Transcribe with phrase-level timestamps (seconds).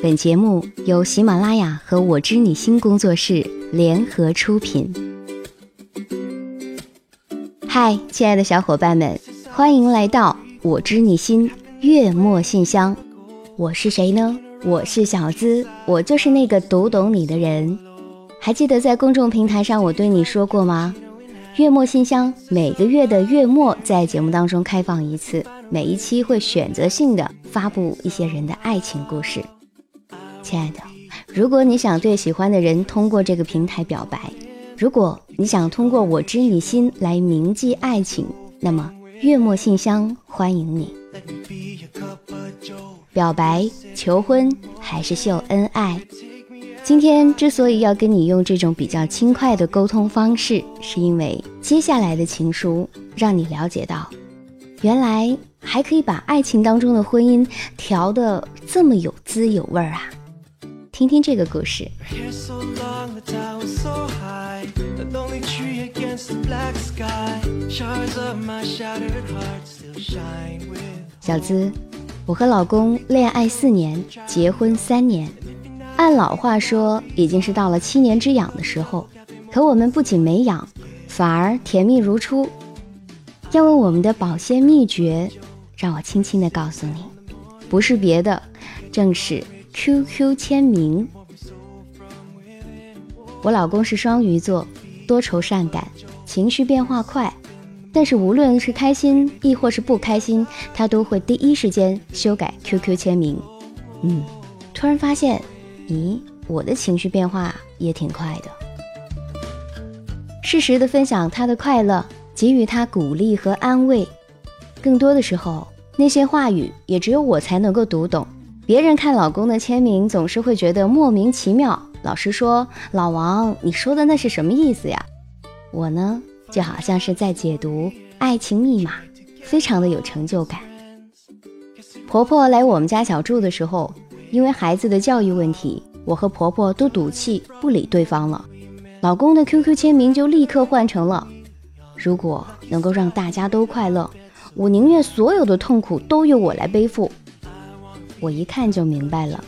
[0.00, 4.92] 本节目由喜马拉雅和我知你心工作室联合出品。
[7.66, 9.18] 嗨，亲爱的小伙伴们，
[9.50, 11.50] 欢迎来到我知你心
[11.80, 12.96] 月末信箱。
[13.56, 14.38] 我是谁呢？
[14.64, 17.76] 我是小资，我就是那个读懂你的人。
[18.40, 20.94] 还记得在公众平台上我对你说过吗？
[21.56, 29.42] 月末信箱每个月的月末在节目当中开放一次，每一期会选择性的发布一些人的爱情故事。
[30.48, 30.80] 亲爱的，
[31.26, 34.18] 如果你想对喜欢的人通过这个平台表白，
[34.78, 38.24] 如果你想通过我知你心来铭记爱情，
[38.58, 38.90] 那么
[39.20, 40.94] 月末信箱欢迎你。
[43.12, 46.00] 表白、求婚还是秀恩爱？
[46.82, 54.08] 今天之所以要跟你用这种比较轻快的沟通方式，是因为接下来的情书让你了解到，
[54.80, 57.46] 原来还可以把爱情当中的婚姻
[57.76, 60.08] 调得这么有滋有味儿啊！
[60.98, 61.88] 听听这个故事。
[71.20, 71.70] 小资，
[72.26, 75.30] 我和老公恋爱四年，结婚三年，
[75.94, 79.08] 按老话说已经是到了七年之痒的时候，
[79.52, 80.66] 可我们不仅没痒，
[81.06, 82.48] 反而甜蜜如初。
[83.52, 85.30] 要问我们的保鲜秘诀，
[85.76, 87.04] 让我轻轻地告诉你，
[87.68, 88.42] 不是别的，
[88.90, 89.40] 正是。
[89.80, 91.06] QQ 签名。
[93.44, 94.66] 我老公是双鱼座，
[95.06, 95.86] 多愁善感，
[96.26, 97.32] 情绪变化快，
[97.92, 103.40] 但是无论是开心亦或是不开心，他都会第一时间修改 QQ 签名。
[104.02, 104.24] 嗯，
[104.74, 105.40] 突然发现，
[105.86, 108.50] 咦，我的情绪变化也挺快的。
[110.42, 114.04] 适时的分享他的快乐，给予他鼓励和安慰，
[114.82, 118.26] 更多的时候，那些话语也只有我才能够读懂。
[118.68, 121.82] 别人看老公的签名总是会觉得莫名其妙。
[122.02, 125.06] 老实说，老王，你说的那是什么意思呀？
[125.72, 126.20] 我呢，
[126.50, 128.96] 就好像是在解读爱情密码，
[129.42, 130.60] 非常的有成就感。
[132.06, 133.90] 婆婆来我们家小住的时候，
[134.30, 138.44] 因为孩子的教育问题，我和婆婆都赌气不理对方了。
[139.00, 141.26] 老公的 QQ 签名就立刻换成了：
[141.96, 144.10] 如果能够让大家都快乐，
[144.52, 147.10] 我宁愿所有的痛苦都由我来背负。
[148.20, 149.42] 我一看就明白了，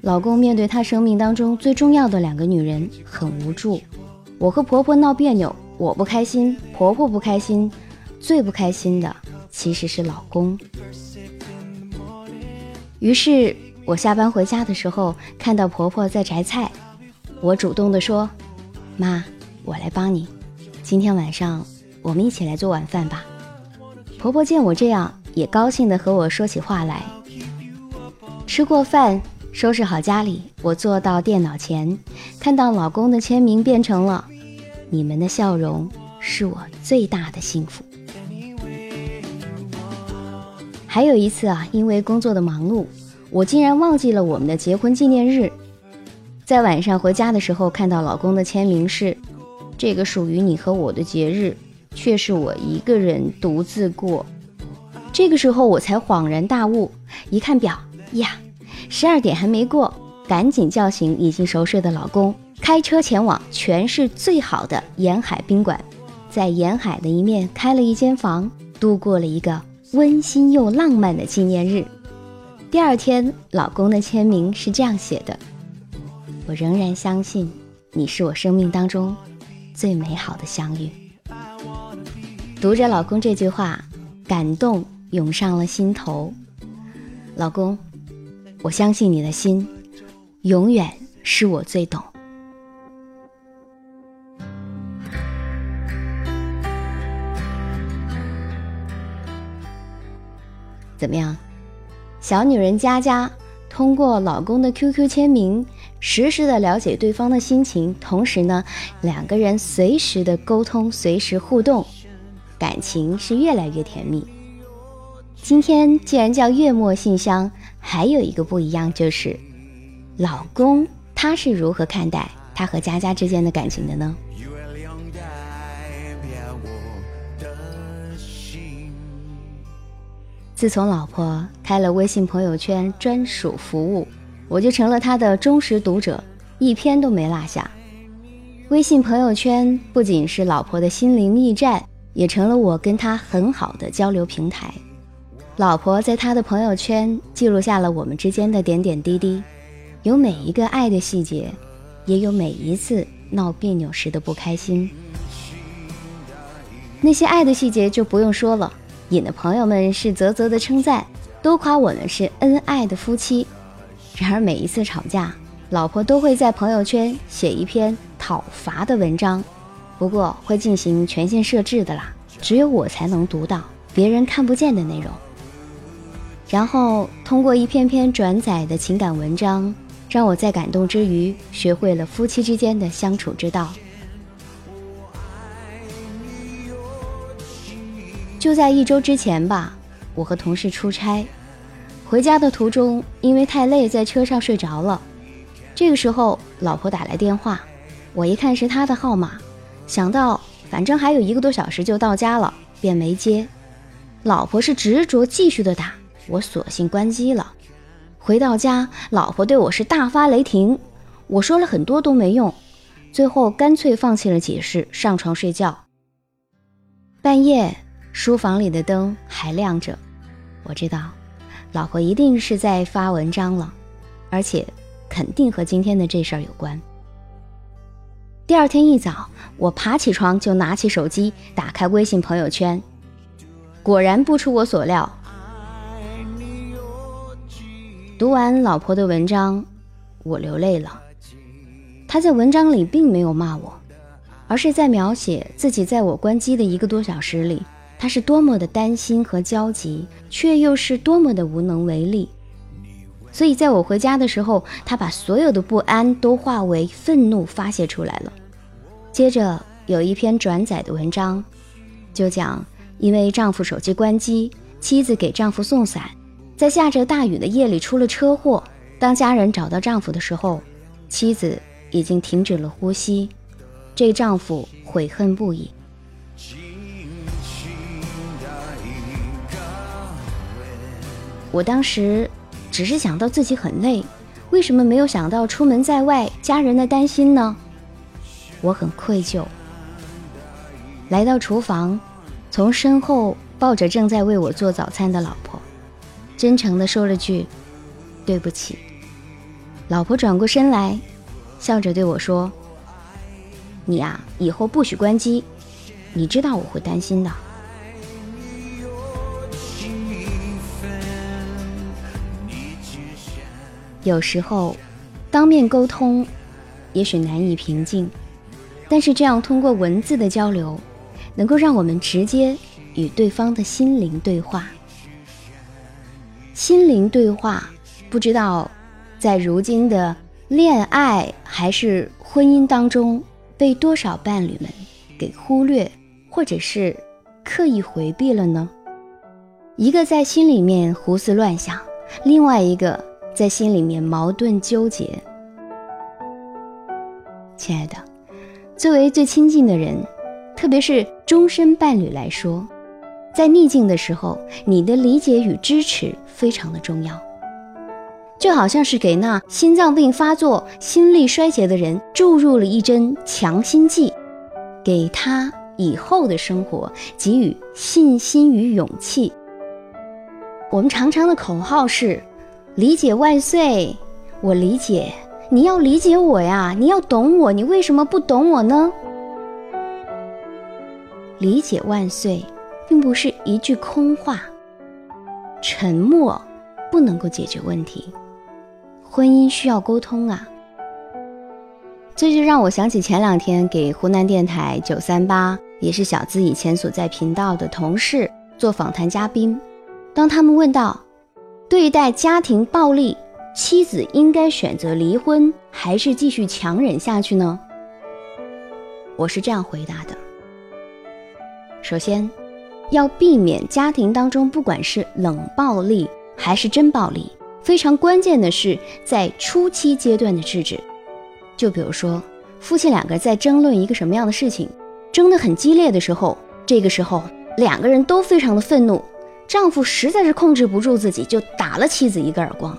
[0.00, 3.80] 老公面对他生命当中最重要的两个女人很无助。
[4.38, 7.70] 我和婆婆闹别扭，我不开心，婆婆不开心，
[8.20, 9.14] 最不开心的
[9.50, 10.58] 其实是老公。
[12.98, 13.54] 于是
[13.84, 16.70] 我下班回家的时候，看到婆婆在摘菜，
[17.40, 18.28] 我主动的说
[18.96, 19.22] ：“妈，
[19.64, 20.26] 我来帮你，
[20.82, 21.64] 今天晚上
[22.00, 23.24] 我们一起来做晚饭吧。”
[24.18, 27.02] 婆婆见我这样，也高兴的和我说起话来。
[28.46, 29.20] 吃过饭，
[29.52, 31.98] 收拾好家里，我坐到电脑前，
[32.38, 34.24] 看到老公的签名变成了
[34.88, 35.88] “你们的笑容
[36.20, 37.84] 是我最大的幸福”。
[40.86, 42.86] 还有一次啊，因为工作的忙碌，
[43.30, 45.50] 我竟然忘记了我们的结婚纪念日。
[46.44, 49.16] 在晚上回家的时候，看到老公的签名是
[49.76, 51.54] “这个属于你和我的节日，
[51.94, 54.24] 却是我一个人独自过”。
[55.12, 56.90] 这个时候我才恍然大悟，
[57.28, 57.76] 一看表。
[58.12, 58.36] 呀，
[58.88, 59.92] 十二点还没过，
[60.26, 65.78] 赶紧叫醒已经熟睡的老公，开车前往全市最好的沿海宾馆，
[66.30, 68.50] 在沿海的一面开了一间房，
[68.80, 69.60] 度过了一个
[69.92, 71.84] 温馨又浪漫的纪念日。
[72.70, 75.38] 第二天，老公的签名是这样写的
[76.46, 77.50] ：“我仍然相信，
[77.92, 79.14] 你是我生命当中
[79.74, 80.90] 最美好的相遇。”
[82.60, 83.84] 读着老公这句话，
[84.26, 86.32] 感动涌上了心头，
[87.36, 87.78] 老公。
[88.66, 89.64] 我相信你的心，
[90.42, 92.02] 永远是我最懂。
[100.96, 101.36] 怎么样，
[102.20, 103.30] 小女人佳佳
[103.70, 105.64] 通过老公的 QQ 签名，
[106.00, 108.64] 实时的了解对方的心情，同时呢，
[109.00, 111.86] 两个人随时的沟通，随时互动，
[112.58, 114.26] 感情是越来越甜蜜。
[115.40, 117.48] 今天既然叫月末信箱。
[117.88, 119.38] 还有一个不一样就是，
[120.16, 120.84] 老公
[121.14, 124.16] 他是如何看待他和佳佳之间的感情的呢？
[130.56, 134.08] 自从老婆开了微信朋友圈专属服务，
[134.48, 136.22] 我就成了他的忠实读者，
[136.58, 137.70] 一篇都没落下。
[138.68, 141.82] 微信朋友圈不仅是老婆的心灵驿站，
[142.14, 144.74] 也成了我跟他很好的交流平台。
[145.56, 149.42] 老婆在他的朋友圈记录下了我们之间的点点滴滴，
[150.02, 151.50] 有每一个爱的细节，
[152.04, 154.90] 也有每一次闹别扭时的不开心。
[157.00, 158.70] 那些爱的细节就不用说了，
[159.08, 161.06] 引的朋友们是啧啧的称赞，
[161.40, 163.46] 都夸我们是恩爱的夫妻。
[164.18, 165.34] 然而每一次吵架，
[165.70, 169.42] 老婆都会在朋友圈写一篇讨伐的文章，
[169.98, 172.12] 不过会进行权限设置的啦，
[172.42, 173.62] 只有我才能读到，
[173.94, 175.10] 别人看不见的内容。
[176.48, 179.74] 然后通过一篇篇转载的情感文章，
[180.08, 183.72] 让我在感动之余，学会了夫妻之间的相处之道。
[188.38, 189.76] 就在一周之前吧，
[190.14, 191.26] 我和同事出差，
[192.08, 195.02] 回家的途中因为太累，在车上睡着了。
[195.74, 197.60] 这个时候，老婆打来电话，
[198.14, 199.32] 我一看是她的号码，
[199.88, 200.40] 想到
[200.70, 203.48] 反正还有一个多小时就到家了，便没接。
[204.22, 205.92] 老婆是执着继续的打。
[206.28, 207.52] 我索性关机了。
[208.18, 210.78] 回到家，老婆对我是大发雷霆。
[211.28, 212.52] 我说了很多都没用，
[213.12, 215.76] 最后干脆放弃了解释，上床睡觉。
[217.22, 217.76] 半夜，
[218.12, 219.98] 书房里的灯还亮着，
[220.64, 221.10] 我知道，
[221.72, 223.72] 老婆一定是在发文章了，
[224.30, 224.66] 而且
[225.08, 226.80] 肯定和今天的这事儿有关。
[228.46, 232.80] 第二天一早，我爬起床就拿起手机，打开微信朋友圈，
[233.82, 235.12] 果然不出我所料。
[238.18, 239.62] 读完老婆的文章，
[240.22, 241.02] 我流泪了。
[242.08, 243.74] 他在文章里并没有骂我，
[244.48, 247.62] 而是在描写自己在我关机的一个多小时里，
[247.98, 252.26] 他是多么的担心和焦急，却又是多么的无能为力。
[253.30, 258.32] 所以，在我回家的时候，他把所有的不安都化为愤怒发泄出来了。
[259.12, 261.44] 接着有一篇转载的文章，
[262.14, 262.64] 就讲
[262.96, 266.04] 因为丈夫手机关机，妻子给丈夫送伞。
[266.56, 268.62] 在下着大雨的夜里出了车祸。
[268.98, 270.62] 当家人找到丈夫的时候，
[271.08, 273.28] 妻子已经停止了呼吸。
[273.94, 275.70] 这丈夫悔恨不已。
[281.50, 282.30] 我当时
[282.70, 284.02] 只是想到自己很累，
[284.50, 287.56] 为什么没有想到出门在外家人的担心呢？
[288.62, 289.44] 我很愧疚。
[291.10, 291.98] 来到厨房，
[292.50, 295.36] 从身后抱着正在为我做早餐的老。
[296.36, 297.46] 真诚地说了句
[298.26, 298.78] ：“对不起。”
[299.88, 300.98] 老婆转过身来，
[301.58, 302.50] 笑着对我说
[303.86, 305.44] ：“你呀，以后不许关机，
[306.12, 307.30] 你知道我会担心的。”
[314.02, 314.76] 有时候，
[315.30, 316.26] 当面沟通
[316.92, 318.10] 也许难以平静，
[318.88, 320.78] 但是这样通过文字的交流，
[321.34, 322.56] 能够让我们直接
[322.94, 324.68] 与对方的心灵对话。
[326.56, 327.68] 心灵对话，
[328.08, 328.70] 不知道
[329.18, 330.16] 在如今的
[330.48, 333.22] 恋爱还是婚姻当中，
[333.58, 334.70] 被多少伴侣们
[335.18, 335.86] 给忽略，
[336.30, 336.96] 或者是
[337.44, 338.66] 刻意回避了呢？
[339.76, 341.78] 一个在心里面胡思乱想，
[342.24, 343.04] 另外一个
[343.34, 345.10] 在心里面矛盾纠结。
[347.58, 347.96] 亲爱的，
[348.78, 349.94] 作为最亲近的人，
[350.56, 352.66] 特别是终身伴侣来说。
[353.36, 357.12] 在逆境的时候，你的理解与支持非常的重要，
[358.38, 364.10] 就好像是给那心脏病发作、心力衰竭的人注入了一针强心剂，
[364.82, 369.30] 给他以后的生活给予信心与勇气。
[370.70, 372.18] 我们常常的口号是
[372.74, 373.94] “理解万岁”，
[374.40, 375.12] 我理解，
[375.50, 378.90] 你要理解我呀，你要懂我，你为什么不懂我呢？
[381.38, 382.42] 理解万岁。
[382.88, 384.40] 并不是一句空话，
[385.60, 386.40] 沉默
[386.90, 388.12] 不能够解决问题，
[389.02, 390.48] 婚姻需要沟通啊。
[392.14, 399.60] 这就让我想起前两天给湖南电台九三八，也是小资以前所在频道的同事做访谈嘉宾，
[400.14, 400.98] 当他们问到
[401.68, 403.16] 对待家庭暴力，
[403.54, 407.58] 妻子应该选择离婚还是继续强忍下去呢？
[409.16, 410.16] 我是这样回答的：
[411.82, 412.45] 首先。
[412.90, 417.30] 要避免家庭当中不管是冷暴力还是真暴力，
[417.62, 420.78] 非常关键的是在初期阶段的制止。
[421.56, 422.22] 就比如说，
[422.60, 424.68] 夫妻两个在争论一个什么样的事情，
[425.10, 427.22] 争得很激烈的时候，这个时候
[427.56, 429.02] 两个人都非常的愤怒，
[429.48, 432.76] 丈夫实在是控制不住自己，就打了妻子一个耳光，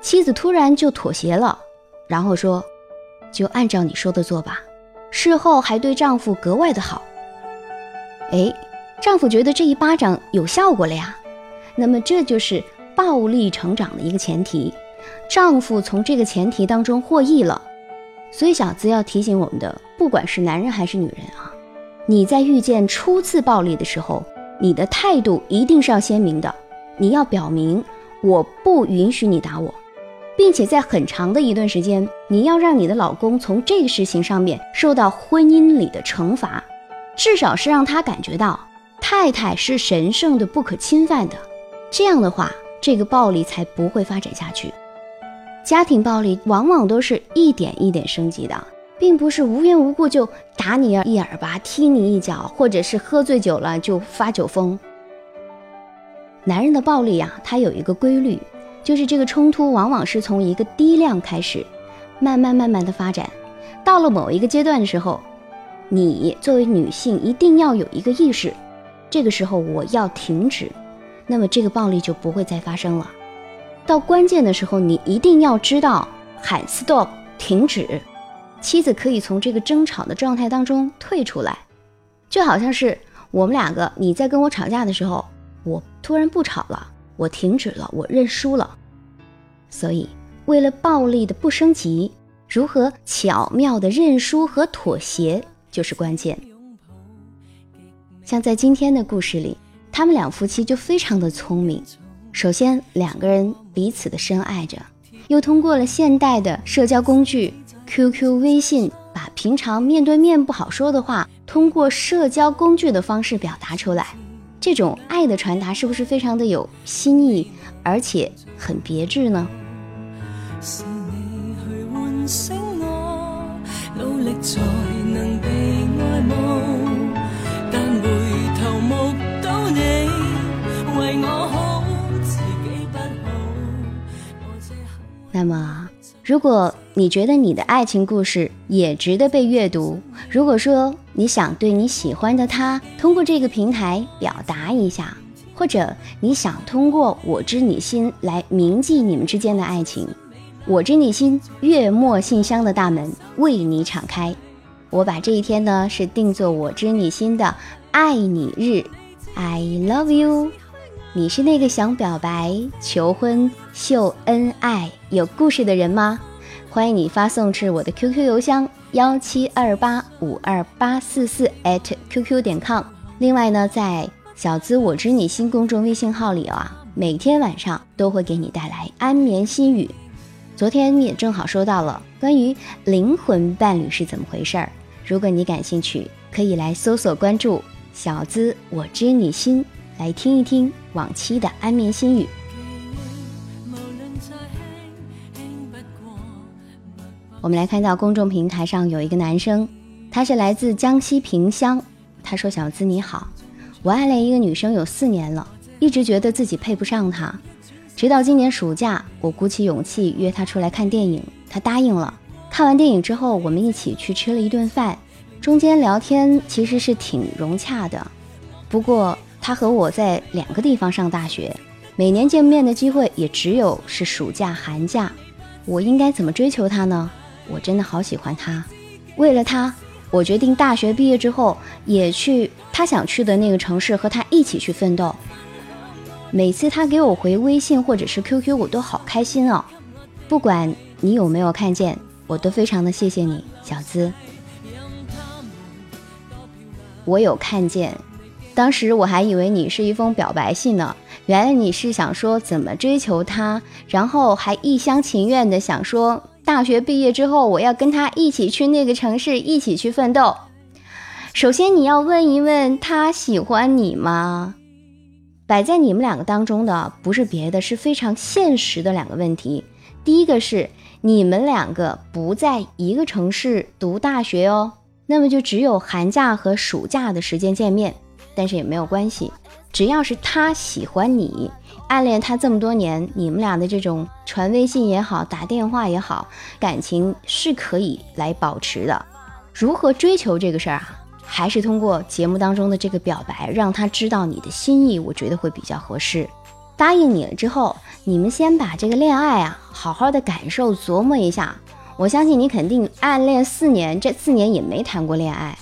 [0.00, 1.58] 妻子突然就妥协了，
[2.06, 2.64] 然后说
[3.32, 4.62] ：“就按照你说的做吧。”
[5.10, 7.02] 事后还对丈夫格外的好。
[8.30, 8.69] 哎。
[9.00, 11.16] 丈夫觉得这一巴掌有效果了呀，
[11.74, 12.62] 那么这就是
[12.94, 14.72] 暴力成长的一个前提。
[15.28, 17.60] 丈夫从这个前提当中获益了。
[18.32, 21.50] 所以小资要提醒我们的，不管是男人还是女人啊，
[22.06, 24.22] 你在遇见初次暴力的时候，
[24.60, 26.54] 你的态度一定是要鲜明的，
[26.96, 27.82] 你要表明
[28.22, 29.74] 我不允许你打我，
[30.36, 36.62] 并且在很长的一段时间，你要让你的老公从这个事情上面受到婚姻里的惩罚，
[37.16, 38.60] 至少是让他感觉到
[39.00, 41.36] 太太是神圣的、不可侵犯的。
[41.90, 44.72] 这样的话，这个暴力才不会发展下去。
[45.64, 48.66] 家庭暴力往往都是一点一点升级的，
[48.98, 54.78] 并不是无缘无故就打你一耳巴、踢你一脚，或者是喝醉酒了就发酒疯。
[56.44, 58.38] 男人的暴力呀，它有一个规律，
[58.82, 61.64] 就是这个冲突往往是从一个低量开始，
[62.18, 63.28] 慢慢慢慢的发展，
[63.84, 65.20] 到了某一个阶段的时候，
[65.90, 68.52] 你作为女性一定要有一个意识，
[69.10, 70.70] 这个时候我要停止，
[71.26, 73.10] 那么这个暴力就不会再发生了。
[73.84, 76.06] 到关键的时候，你一定要知道
[76.40, 78.00] 喊 stop 停止，
[78.60, 81.58] 妻子可以从这个争吵的状态当中退出来，
[82.28, 82.96] 就好像是
[83.32, 85.24] 我们两个你在跟我吵架的时候，
[85.64, 86.86] 我突然不吵了，
[87.16, 88.76] 我停止了，我认输了。
[89.70, 90.08] 所以，
[90.46, 92.12] 为了暴力的不升级，
[92.48, 96.38] 如何巧妙的认输和妥协就是关键。
[98.24, 99.56] 像在今天的故事里，
[99.90, 101.82] 他们两夫妻就非常的聪明。
[102.32, 104.78] 首先，两个人彼此的深爱着，
[105.28, 107.52] 又通过了现代的社交工具
[107.86, 114.06] QQ、微信，把平常面对面不好说的话，通过社交工具的方式表达出来。
[114.60, 117.50] 这种爱的传达是不是非常的有新意，
[117.82, 119.48] 而且很别致呢？
[120.60, 123.58] 是你去唤醒我
[123.96, 124.62] 努力做
[135.40, 135.88] 那么，
[136.22, 145.16] 如果你觉得你的爱情故事也值得被阅读，如果说你想对你喜欢的他通过这个平台表达一下，
[145.54, 150.06] 或者你想通过我知你心来铭记你们之间的爱情，
[150.66, 154.36] 我知你心月末信箱的大门为你敞开。
[154.90, 157.54] 我把这一天呢是定做我知你心的
[157.92, 158.84] 爱你日
[159.32, 160.52] ，I love you。
[161.12, 166.20] 你是那个想表白、求婚、秀恩爱、有故事的人吗？
[166.70, 171.50] 欢迎你发送至我的 QQ 邮箱幺七二八五二八四四
[172.08, 172.84] @QQ 点 com。
[173.18, 179.90] 另外呢，在小资我知你心公众微信号里啊，每天晚上都会给你带来安眠心语。
[180.54, 184.70] 昨天你也正好收到了关于灵魂伴侣是怎么回事儿。
[185.04, 187.60] 如果你感兴趣，可以来搜索关注
[187.92, 189.64] 小资我知你心。
[190.00, 192.26] 来听一听往期的安眠心语。
[197.42, 199.68] 我们来看到公众平台上有一个男生，
[200.10, 201.84] 他是来自江西萍乡。
[202.22, 203.28] 他说：“小资你好，
[203.82, 205.46] 我暗恋一个女生有四年了，
[205.80, 207.38] 一直觉得自己配不上她。
[207.94, 212.18] 直到今年暑假，我鼓起勇气约她出来看电影，她答应了。
[212.50, 214.98] 看完电影之后，我们一起去吃了一顿饭，
[215.42, 218.10] 中间聊天其实是挺融洽的，
[218.70, 221.54] 不过。”他和我在两个地方上大学，
[221.96, 225.10] 每年见面的机会也只有是暑假、寒假。
[225.64, 227.10] 我应该怎么追求他呢？
[227.48, 228.64] 我真的好喜欢他，
[229.16, 229.74] 为了他，
[230.10, 235.14] 我决定大学毕业之后也去他想去的那个城市和他一起去奋斗。
[236.30, 239.64] 每次他给我回微信或者是 QQ，我都好开心哦。
[240.28, 244.12] 不管你有没有看见，我都非常的谢谢你，小资。
[247.04, 247.96] 我有看见。
[248.54, 250.94] 当时我还以为你是一封表白信呢，
[251.26, 260.36] 原来你是想说怎么追求他，然后还一厢情愿的想说大学毕业之后我要跟他一起去那个城市，一起去奋斗。
[261.32, 264.54] 首先你要问一问他喜欢你吗？
[265.46, 269.64] 摆在你们两个当中的不是别的，是非常现实的两个问题。
[270.04, 270.68] 第一个是
[271.00, 274.72] 你们两个不在一个城市读大学哦，
[275.06, 277.94] 那么就只有寒假和暑假的时间见面。
[278.34, 279.32] 但是也没有关系，
[279.72, 281.50] 只要是他喜欢你，
[281.88, 286.26] 暗恋他这么多年，你们俩的这种传微信也好，打电话也好，
[286.58, 289.06] 感情是可以来保持的。
[289.52, 290.96] 如何追求这个事儿啊？
[291.32, 296.28] 还是通过节目当中的这个表白，让他知道你的心意，我觉得会比较合适。
[296.76, 301.54] 答应你了之后，你们先把这个恋爱啊，好好的感受琢磨一下。
[301.96, 305.56] 我相信你肯定暗恋四年，这四年也没谈过恋爱。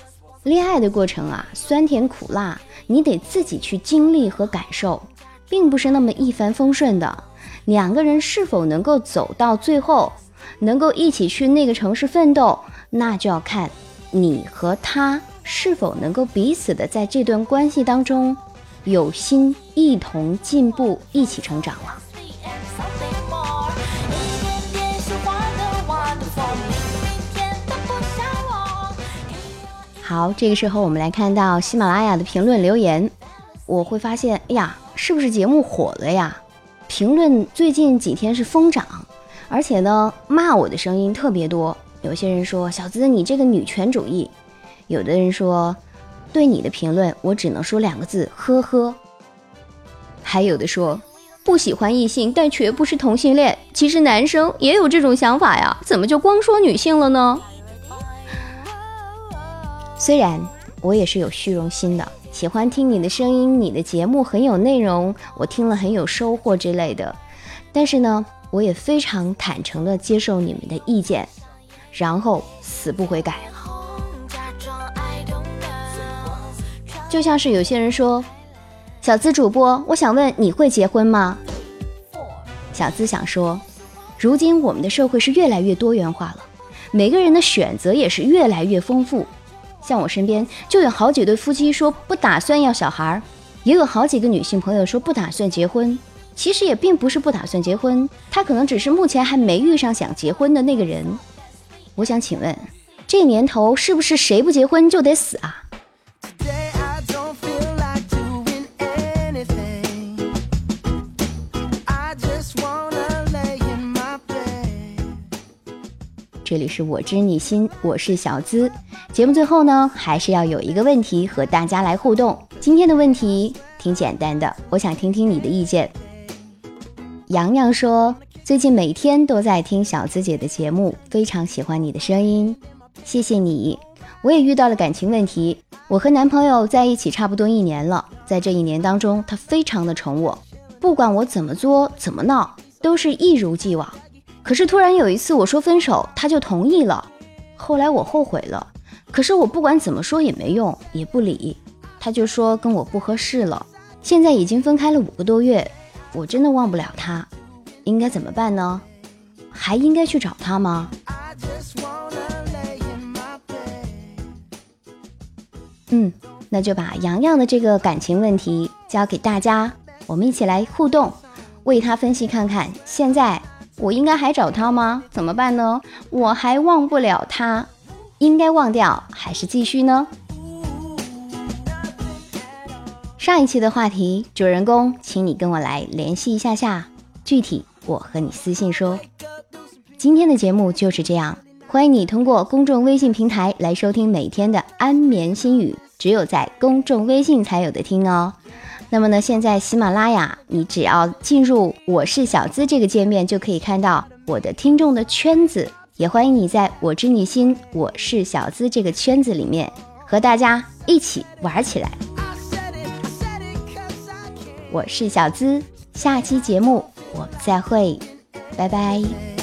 [0.45, 5.03] 恋爱的过程啊，酸甜苦辣，你得自己去经历和感受，
[5.49, 7.25] 并不是那么一帆风顺的。
[7.67, 10.13] 两个人是否能够走到最后，
[10.61, 13.69] 能够一起去那个城市奋斗，那就要看
[14.11, 18.35] 你和他是否能够彼此的在这段关系当中
[18.85, 21.95] 有心一同进步，一起成长了。
[30.09, 33.11] 好，这个时候我们来看到喜马拉雅的评论留言，
[33.67, 36.35] 我会发现，哎呀，是不是节目火了呀？
[36.87, 38.87] 评论最近几天是疯涨，
[39.51, 41.77] 而且呢，骂我的声音特别多。
[42.01, 44.31] 有些人说小资你这个女权主义，
[44.87, 45.77] 有的人说
[46.33, 48.95] 对你的评论我只能说两个字，呵呵。
[50.23, 50.99] 还有的说
[51.45, 53.59] 不喜欢异性，但绝不是同性恋。
[53.75, 57.39] 其实男生也有这种想法呀，怎么就光说女性了呢？
[59.99, 60.41] 虽然
[60.81, 67.15] 我也是有虚荣心的，喜欢听你的声音，你的节目很有内容，我听了很有收获之类的。
[67.73, 71.29] 但是呢，我也非常坦诚的接受你们的意见，
[71.91, 73.35] 然后死不悔改。
[77.09, 78.25] 就像是有些人说，
[79.01, 81.37] 小资主播，我想问你会结婚吗？
[82.73, 83.61] 小资想说，
[84.17, 86.45] 如今我们的社会是越来越多元化了，
[86.93, 89.27] 每个人的选择也是越来越丰富。
[89.89, 93.23] 像我身边就有好几对夫妻说不打算要小孩儿，
[93.65, 95.99] 也有好几个女性朋友说不打算结婚。
[96.37, 101.07] 其实也并不是不打算结婚，她可能只是目前还没遇上想结婚的那个人。
[101.95, 102.55] 我想请问，
[103.07, 105.65] 这年头是不是谁不结婚就得死啊？
[116.49, 118.73] 这里是我知你心，我是小资。
[119.13, 122.39] 节目最后呢，还是要有一个问题和大家来互动。
[122.59, 125.91] 今天的问题挺简单的，我想听听你的意见。
[127.27, 132.57] 洋洋说，最近每天都在听小资姐的节目，非常喜欢你的声音，
[133.05, 133.79] 谢谢你。
[134.23, 135.55] 我也遇到了感情问题，
[135.87, 140.39] 我和男朋友在一起差不多一年了，在这一年当中，他非常的宠我，
[140.81, 143.87] 不管我怎么作怎么闹，都是一如既往。
[144.49, 147.07] 可是突然有一次我说分手，他就同意了。
[147.55, 148.67] 后来我后悔了，
[149.13, 151.55] 可是我不管怎么说也没用，也不理。
[152.01, 153.67] 他就说跟我不合适了。
[154.01, 155.71] 现在已经分开了五个多月，
[156.15, 157.29] 我真的忘不了他，
[157.85, 158.81] 应该怎么办呢？
[159.51, 160.89] 还应该去找他吗？
[165.91, 166.11] 嗯，
[166.49, 169.71] 那就把洋洋的这个感情问题交给大家，
[170.07, 171.13] 我们一起来互动，
[171.65, 173.39] 为他分析看看现在。
[173.79, 175.05] 我应该还找他吗？
[175.11, 175.81] 怎么办呢？
[176.11, 177.67] 我还忘不了他，
[178.19, 180.07] 应该忘掉还是继续呢？
[183.17, 186.89] 上一期的话题，主人公，请你跟我来联系一下下，
[187.25, 188.99] 具体我和你私信说。
[189.97, 198.33] 今天的节目就是这样，欢迎你通过公众微信平台来收听每天的安眠心语，只有在公众微信才有的听哦。
[198.91, 205.71] 那么呢，现在喜马拉雅，你只要进入“我是小资”这个界面，就可以看到我的听众的圈子。
[205.97, 209.71] 也欢迎你在我知你心“我是小资”这个圈子里面
[210.07, 211.91] 和大家一起玩起来。
[214.73, 215.63] 我是小资，
[215.95, 217.99] 下期节目我们再会，
[218.57, 219.38] 拜拜。